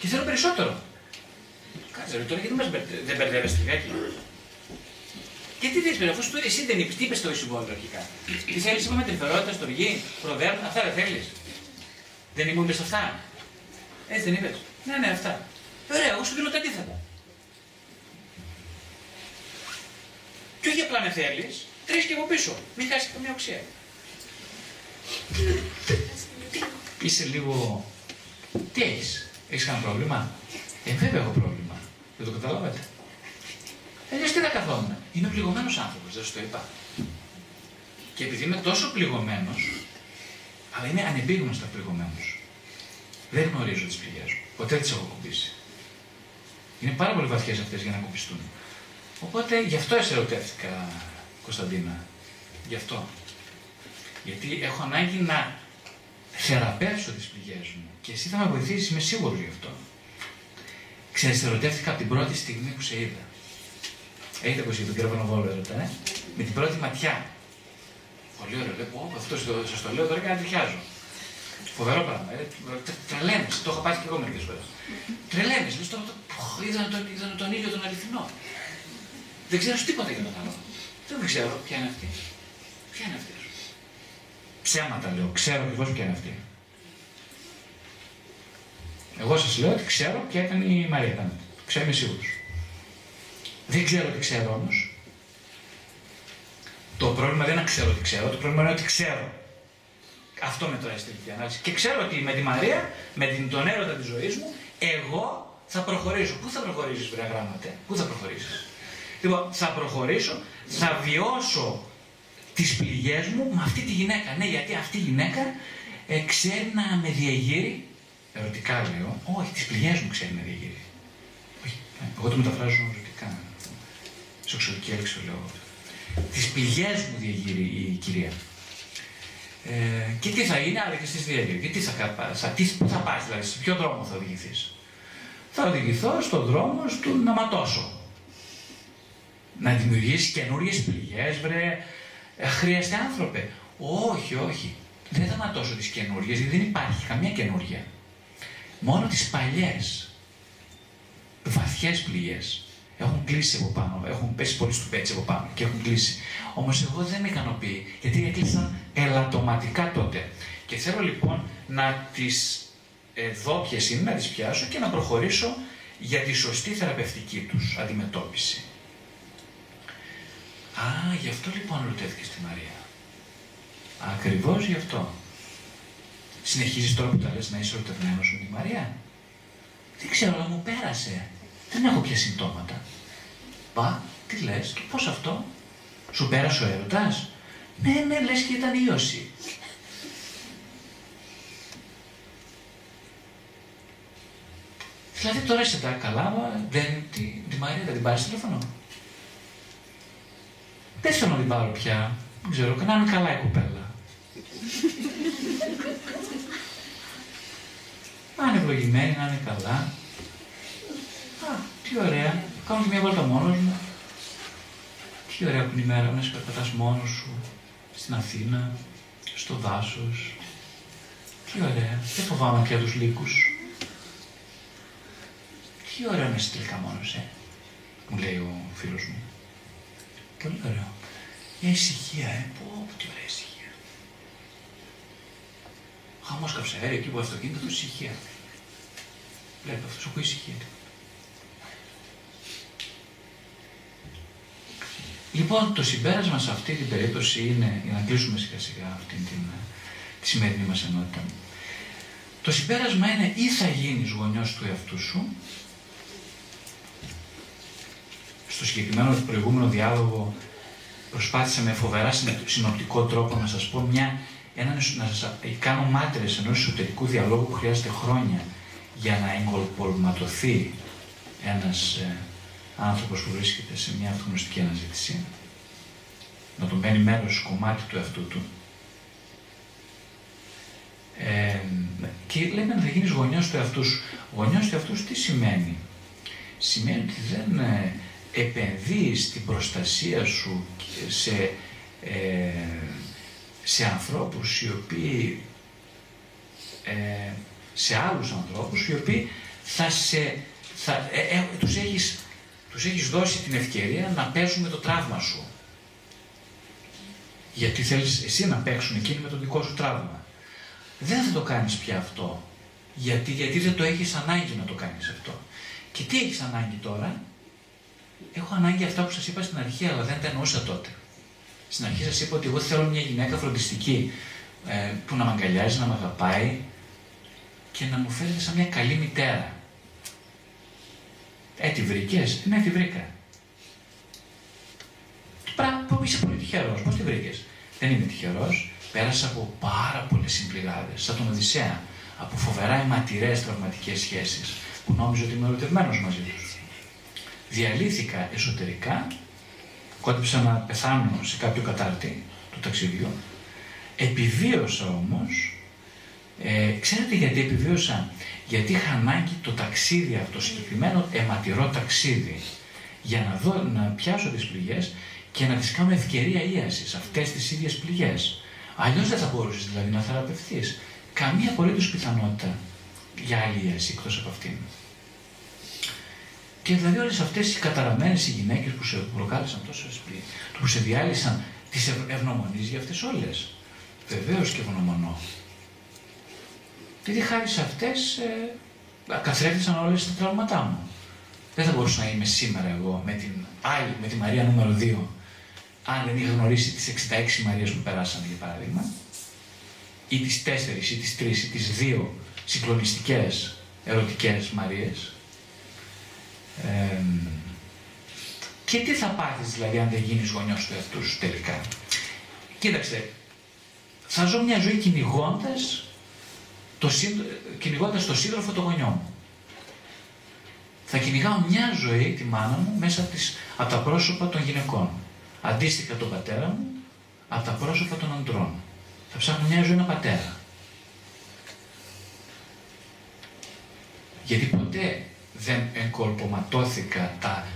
[0.00, 0.82] Και θέλω περισσότερο.
[1.92, 2.70] Κάτσε ρε, τώρα γιατί μας
[3.06, 3.88] δεν μπερδεύεστε λιγάκι.
[5.60, 8.00] Και τι θες, αφού σου εσύ δεν είπες, τι είπες στο συμβόλαιο αρχικά.
[8.46, 11.26] Τι θέλεις, είπαμε τρυφερότητα, στοργή, προδέρμα, αυτά δεν θέλεις.
[12.34, 13.20] Δεν ήμουν σε αυτά.
[14.08, 14.56] Έτσι δεν είπες.
[14.84, 15.46] Ναι, ναι, αυτά.
[15.90, 17.00] Ωραία, εγώ σου δίνω τα αντίθετα.
[20.60, 22.56] Και όχι απλά με θέλεις, τρεις και εγώ πίσω.
[22.76, 23.60] Μην χάσεις καμία οξία.
[27.02, 27.84] Είσαι λίγο
[28.72, 30.30] Τι έχεις, έχεις κανένα πρόβλημα;
[30.84, 31.76] Ε, βέβαια έχω πρόβλημα.
[32.16, 32.78] Δεν το καταλάβατε.
[34.12, 34.96] Αλλιώ τι θα καθόμουν.
[35.12, 36.64] Είμαι πληγωμένος άνθρωπος, δεν σου το είπα.
[38.14, 39.68] Και επειδή είμαι τόσο πληγωμένος,
[40.74, 42.10] αλλά είμαι ανεπίγνωστα πληγωμένο.
[43.30, 44.40] Δεν γνωρίζω τις πληγέ μου.
[44.56, 45.52] Ποτέ τις έχω κουμπίσει.
[46.80, 48.40] Είναι πάρα πολύ βαθιές αυτές για να κουμπιστούν.
[49.20, 50.88] Οπότε γι' αυτό εσερωτεύτηκα,
[51.42, 52.04] Κωνσταντίνα.
[52.68, 53.06] Γι' αυτό.
[54.24, 55.58] Γιατί έχω ανάγκη να
[56.32, 57.90] θεραπεύσω τις πληγέ μου.
[58.00, 59.68] Και εσύ θα με βοηθήσεις, είμαι σίγουρος γι' αυτό.
[61.12, 63.24] Ξέρεις, ερωτεύτηκα από την πρώτη στιγμή που σε είδα.
[64.42, 65.90] Έχετε ακούσει τον κύριο Βόλο έρωτα, ε;
[66.36, 67.26] Με την πρώτη ματιά.
[68.44, 69.34] Πολύ ωραίο, λέω, αυτό
[69.70, 70.80] σας το λέω τώρα και να τριχιάζω.
[71.78, 72.28] Φοβερό πράγμα.
[72.32, 72.42] Ε,
[73.08, 73.46] Τρελαίνε.
[73.64, 74.66] Το έχω πάθει και εγώ μερικές φορές.
[75.30, 75.68] Τρελαίνε.
[75.78, 76.04] Λες τώρα
[76.66, 78.24] είδα τον, είδα τον ήλιο τον αληθινό.
[79.50, 80.52] Δεν ξέρω τίποτα για τον άλλο.
[81.08, 82.08] Δεν ξέρω ποια είναι αυτή.
[82.94, 83.32] Ποια είναι αυτή.
[84.66, 85.28] Ψέματα λέω.
[85.38, 86.32] Ξέρω ακριβώς ποια είναι αυτή.
[89.20, 91.30] Εγώ σας λέω ότι ξέρω ποια ήταν η Μαρία
[91.66, 92.28] Ξέρω, είμαι σίγουρος.
[93.66, 94.93] Δεν ξέρω τι ξέρω όμως.
[96.98, 99.32] Το πρόβλημα δεν είναι να ξέρω τι ξέρω, το πρόβλημα είναι ότι ξέρω.
[100.42, 101.58] Αυτό με το στην ανάλυση.
[101.62, 105.80] Και ξέρω ότι με τη Μαρία, με την, τον έρωτα της ζωής μου, εγώ θα
[105.80, 106.34] προχωρήσω.
[106.42, 108.64] Πού θα προχωρήσεις, βρε γράμματε, πού θα προχωρήσεις;
[109.22, 111.82] Λοιπόν, θα προχωρήσω, θα βιώσω
[112.54, 114.34] τις πληγές μου με αυτή τη γυναίκα.
[114.38, 115.40] Ναι, γιατί αυτή η γυναίκα
[116.06, 117.86] ε, ξέρει να με διαγείρει.
[118.34, 120.82] Ερωτικά λέω, όχι, τις πληγές μου ξέρει να διαγείρει.
[121.64, 123.38] Όχι, ε, εγώ το μεταφράζω ερωτικά.
[124.46, 125.63] Σεξουαλική έλξη λέω.
[126.32, 128.30] Τις πληγές μου διαγείρει η κυρία.
[129.64, 131.60] Ε, και τι θα είναι, αλλά και στις διέργειες.
[131.62, 131.92] Και τι θα,
[132.34, 134.74] θα, τι, θα πας, δηλαδή, σε ποιο δρόμο θα οδηγηθείς.
[135.50, 138.00] Θα οδηγηθώ στον δρόμο του να ματώσω.
[139.58, 141.78] Να δημιουργήσει καινούριες πληγές, βρε.
[142.36, 143.48] Ε, χρειάζεται άνθρωπε.
[143.78, 144.74] Όχι, όχι.
[145.10, 147.84] Δεν θα ματώσω τις καινούριες, γιατί δεν υπάρχει καμία καινούρια.
[148.80, 150.08] Μόνο τις παλιές.
[151.44, 152.63] Βαθιές πληγές
[152.98, 156.18] έχουν κλείσει από πάνω, έχουν πέσει πολύ στο πέτσι από πάνω και έχουν κλείσει.
[156.54, 160.30] Όμως εγώ δεν με ικανοποιεί, γιατί έκλεισαν ελαττωματικά τότε.
[160.66, 162.64] Και θέλω λοιπόν να τις
[163.14, 165.56] ε, δω ποιε είναι, να τις πιάσω και να προχωρήσω
[165.98, 168.62] για τη σωστή θεραπευτική τους αντιμετώπιση.
[170.74, 172.74] Α, γι' αυτό λοιπόν ρωτήθηκε στη Μαρία.
[174.14, 175.08] Ακριβώς γι' αυτό.
[176.42, 178.96] Συνεχίζεις τώρα που τα λες να είσαι ερωτευμένος με τη Μαρία.
[180.00, 181.26] Δεν ξέρω, αλλά μου πέρασε.
[181.72, 182.82] Δεν έχω πια συμπτώματα.
[183.74, 185.44] Πα, τι λες και πώς αυτό;
[186.12, 187.28] Σου πέρασε ο έρωτας;
[187.82, 189.30] Ναι, ναι, λες και ήταν ίωση.
[195.20, 198.58] Δηλαδή τώρα είσαι τα καλά, δεν τη, τη Μαρία, δεν την πάρεις τηλέφωνο;
[201.02, 202.12] Δεν θέλω να την πάρω πια.
[202.42, 203.92] Δεν ξέρω, κανένα καλά η κοπέλα.
[208.36, 209.74] να είναι ευλογημένη, να είναι καλά.
[211.48, 212.44] Α, τι ωραία.
[212.68, 213.76] Κάνω και μια βόλτα μόνος μου.
[215.28, 217.28] Τι ωραία που είναι η μέρα να περπατά μόνος σου
[217.96, 218.72] στην Αθήνα,
[219.34, 220.36] στο δάσος.
[221.52, 222.00] Τι ωραία.
[222.16, 223.58] Δεν φοβάμαι πια τους λύκους.
[225.96, 227.24] Τι ωραία να είσαι τελικά μόνος, ε.
[228.08, 229.22] Μου λέει ο φίλος μου.
[230.42, 230.88] Πολύ ωραίο.
[231.60, 232.46] Μια ησυχία, ε.
[232.58, 233.70] Πω, τι ωραία ησυχία.
[236.22, 238.12] Χαμός καυσαέρι εκεί που αυτοκίνητο, ησυχία.
[239.64, 240.54] Βλέπει αυτός, έχω ησυχία.
[245.34, 249.38] Λοιπόν, το συμπέρασμα σε αυτή την περίπτωση είναι, για να κλείσουμε σιγά σιγά αυτή την,
[250.20, 251.22] τη σημερινή μας ενότητα,
[252.42, 255.26] το συμπέρασμα είναι ή θα γίνεις γονιός του εαυτού σου,
[258.48, 260.34] στο συγκεκριμένο προηγούμενο διάλογο
[261.10, 262.10] προσπάθησα με φοβερά
[262.44, 264.18] συνοπτικό τρόπο να σας πω μια,
[264.54, 268.40] ένα, να σας κάνω μάτρες ενός εσωτερικού διαλόγου που χρειάζεται χρόνια
[269.00, 270.70] για να εγκολπολματωθεί
[271.44, 272.16] ένας ε,
[272.76, 275.24] άνθρωπος που βρίσκεται σε μια αυτογνωστική αναζήτηση,
[276.58, 278.42] να τον μπαίνει μέρος κομμάτι του εαυτού του.
[281.18, 281.58] Ε,
[282.26, 284.02] και λέμε να θα γίνεις γονιός του εαυτού σου.
[284.36, 285.76] Γονιός του εαυτού σου τι σημαίνει;
[286.58, 287.92] Σημαίνει ότι δεν ε,
[288.32, 290.64] επενδύεις την προστασία σου
[291.08, 291.50] σε,
[292.02, 292.50] ε,
[293.64, 295.42] σε ανθρώπους οι οποίοι
[296.84, 297.32] ε,
[297.74, 299.28] σε άλλους ανθρώπους οι οποίοι
[299.62, 300.38] θα σε,
[300.74, 302.18] θα, ε, ε, τους έχεις
[302.74, 305.42] τους έχεις δώσει την ευκαιρία να παίζουν με το τραύμα σου.
[307.54, 310.24] Γιατί θέλεις εσύ να παίξουν εκείνοι με το δικό σου τραύμα.
[310.98, 312.42] Δεν θα το κάνεις πια αυτό.
[312.94, 315.40] Γιατί, γιατί δεν το έχεις ανάγκη να το κάνεις αυτό.
[315.92, 317.22] Και τι έχεις ανάγκη τώρα;
[318.32, 320.88] Έχω ανάγκη αυτά που σας είπα στην αρχή, αλλά δεν τα εννοούσα τότε.
[321.68, 324.12] Στην αρχή σας είπα ότι εγώ θέλω μια γυναίκα φροντιστική,
[324.66, 326.58] ε, που να με αγκαλιάζει, να με αγαπάει,
[327.72, 329.53] και να μου φέρετε σαν μια καλή μητέρα.
[331.58, 333.04] Ε, τη βρήκες; Ναι, τη βρήκα.
[335.56, 336.82] Πράγμα που είσαι πολύ τυχερός.
[336.82, 337.44] Πώς τη βρήκες;
[337.78, 338.72] Δεν είμαι τυχερός.
[338.92, 341.80] Πέρασα από πάρα πολλές συμπληγάδες, σαν τον Οδυσσέα.
[342.18, 344.52] Από φοβερά αιματηρές τραυματικές σχέσεις,
[344.86, 346.56] που νόμιζα ότι είμαι ερωτευμένος μαζί τους.
[347.50, 349.06] Διαλύθηκα εσωτερικά,
[350.00, 353.08] κόντυψα να πεθάνω σε κάποιο κατάρτι του ταξιδιού.
[353.96, 355.58] Επιβίωσα όμως,
[356.42, 358.12] ε, ξέρετε γιατί επιβίωσα,
[358.48, 362.40] γιατί είχα ανάγκη το ταξίδι αυτό, συγκεκριμένο αιματηρό ταξίδι,
[363.02, 364.92] για να, δω, να πιάσω τις πληγές
[365.32, 368.40] και να τις κάνω ευκαιρία ίασης, αυτές τις ίδιες πληγές.
[368.76, 370.78] Αλλιώς δεν θα μπορούσες δηλαδή να θεραπευθείς.
[371.12, 372.58] Καμία απολύτως πιθανότητα
[373.24, 374.56] για άλλη ίαση εκτός από αυτήν.
[376.62, 380.22] Και δηλαδή όλες αυτές οι καταραμένες οι γυναίκες που σε προκάλεσαν τόσο σπίτι,
[380.60, 383.48] που σε διάλυσαν, τις ευ, ευγνωμονείς για αυτές όλες.
[384.08, 385.18] Βεβαίως και ευγνωμονώ.
[387.04, 390.88] Γιατί χάρη σε αυτές ε, καθρέφτησαν όλες τα τραύματά μου.
[391.54, 394.96] Δεν θα μπορούσα να είμαι σήμερα εγώ με την άλλη, με τη Μαρία νούμερο 2,
[395.84, 398.84] αν δεν είχα γνωρίσει τις 66 Μαρίες που περάσανε για παράδειγμα,
[400.08, 400.48] ή τις 4
[400.92, 402.06] ή τις 3 ή τις 2
[402.44, 405.12] συγκλονιστικές ερωτικές Μαρίες.
[406.62, 407.02] Ε,
[408.64, 411.60] και τι θα πάθεις δηλαδή αν δεν γίνεις γονιός του εαυτού σου τελικά;
[412.58, 413.08] Κοίταξε,
[414.06, 415.84] θα ζω μια ζωή κυνηγώντας
[416.84, 416.90] το,
[417.58, 419.12] κυνηγώντας το σύντροφο το γονιό μου.
[420.86, 424.88] Θα κυνηγάω μια ζωή τη μάνα μου μέσα τις, από τα πρόσωπα των γυναικών.
[425.42, 426.66] Αντίστοιχα τον πατέρα μου
[427.28, 428.54] από τα πρόσωπα των αντρών.
[429.12, 430.36] Θα ψάχνω μια ζωή ένα πατέρα.
[434.24, 435.02] Γιατί ποτέ
[435.34, 437.46] δεν εγκολποματώθηκα τα,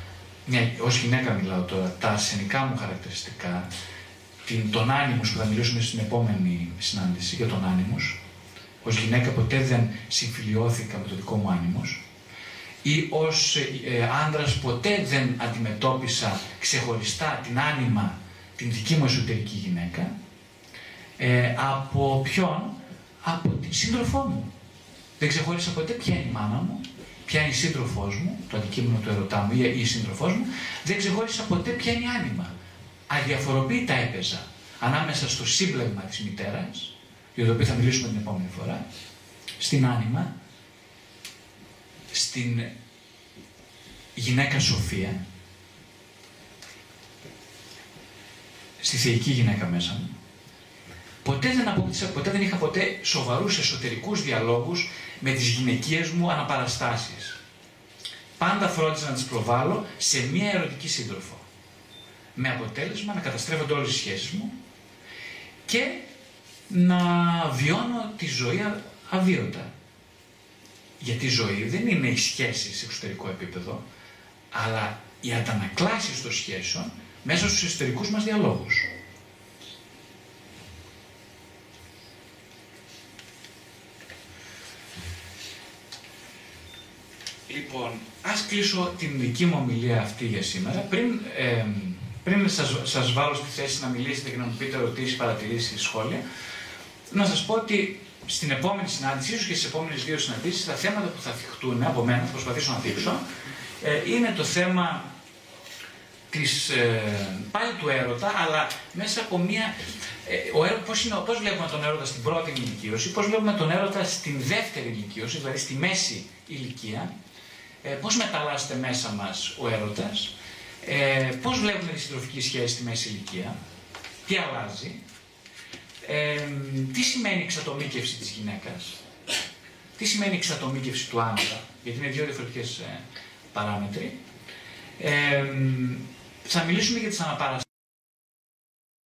[0.47, 3.67] μια, ως γυναίκα μιλάω τώρα, τα αρσενικά μου χαρακτηριστικά,
[4.47, 8.21] την, τον άνιμους που θα μιλήσουμε στην επόμενη συνάντηση για τον άνιμους,
[8.83, 12.03] ως γυναίκα ποτέ δεν συμφιλιώθηκα με το δικό μου άνιμος
[12.83, 18.19] ή ως ε, ε, άντρας ποτέ δεν αντιμετώπισα ξεχωριστά την άνιμα,
[18.57, 20.11] την δική μου εσωτερική γυναίκα,
[21.17, 22.63] ε, από ποιον,
[23.23, 24.53] από την σύντροφό μου.
[25.19, 26.81] Δεν ξεχώρισα ποτέ ποια είναι η μάνα μου,
[27.27, 30.47] ποια είναι η σύντροφός μου, το αντικείμενο του ερωτά μου ή η σύντροφός μου,
[30.85, 32.55] δεν ξεχώρισα ποτέ ποια είναι η άνιμα.
[33.07, 34.47] Αδιαφοροποίητα έπαιζα
[34.81, 36.98] ανάμεσα στο σύμπλεγμα της μητέρας,
[37.39, 38.87] για το οποίο θα μιλήσουμε την επόμενη φορά,
[39.59, 40.37] στην άνιμα,
[42.13, 42.63] στην
[44.15, 45.27] γυναίκα Σοφία,
[48.81, 50.17] στη θεϊκή γυναίκα μέσα μου,
[51.23, 54.89] ποτέ δεν αποκτήσα, ποτέ δεν είχα ποτέ σοβαρούς εσωτερικούς διαλόγους
[55.21, 57.41] με τις γυναικείες μου αναπαραστάσεις.
[58.39, 61.39] Πάντα φρόντιζα να τις προβάλλω σε μία ερωτική σύντροφο.
[62.35, 64.53] Με αποτέλεσμα να καταστρέφονται όλες οι σχέσεις μου
[65.67, 66.01] και
[66.69, 66.99] να
[67.53, 68.65] βιώνω τη ζωή
[69.11, 69.73] αβίωτα.
[71.01, 73.83] Γιατί η ζωή δεν είναι η σχέση σε εξωτερικό επίπεδο,
[74.51, 78.75] αλλά οι αντανακλάσεις των σχέσεων μέσα στους εσωτερικούς μας διαλόγους.
[87.49, 87.91] Λοιπόν,
[88.23, 90.79] ας κλείσω την δική μου ομιλία αυτή για σήμερα.
[90.79, 91.65] Πριν, ε,
[92.25, 96.23] πριν σας, σας βάλω στη θέση να μιλήσετε και να μου πείτε ερωτήσεις, παρατηρήσεις, σχόλια,
[97.11, 101.07] να σας πω ότι στην επόμενη συνάντηση, ίσως και στις επόμενες δύο συναντήσεις, τα θέματα
[101.07, 103.13] που θα θυχτούν από μένα, θα προσπαθήσω να δείξω,
[103.83, 105.05] ε, είναι το θέμα
[106.31, 107.03] της, ε,
[107.51, 109.75] πάλι του έρωτα, αλλά μέσα από μια...
[110.29, 113.71] Ε, ο έρωτα, πώς, είναι, πώς βλέπουμε τον έρωτα στην πρώτη ηλικίωση, πώς βλέπουμε τον
[113.71, 117.13] έρωτα στην δεύτερη ηλικίωση, δηλαδή στη μέση ηλικία,
[117.83, 120.35] ε, πώς μεταλλάσσεται μέσα μας ο έρωτας,
[120.87, 123.57] ε, πώς βλέπουμε τη συντροφική σχέση στη μέση ηλικία,
[124.27, 125.03] τι αλλάζει,
[126.09, 126.41] ε,
[126.93, 128.95] τι σημαίνει εξατομίκευση της γυναίκας,
[129.99, 133.01] τι σημαίνει εξατομίκευση του άντρα, γιατί είναι δύο διαφορετικές ε,
[133.53, 134.19] παράμετροι.
[135.01, 135.45] Ε,
[136.45, 137.68] θα μιλήσουμε για τις αναπαραστάσεις.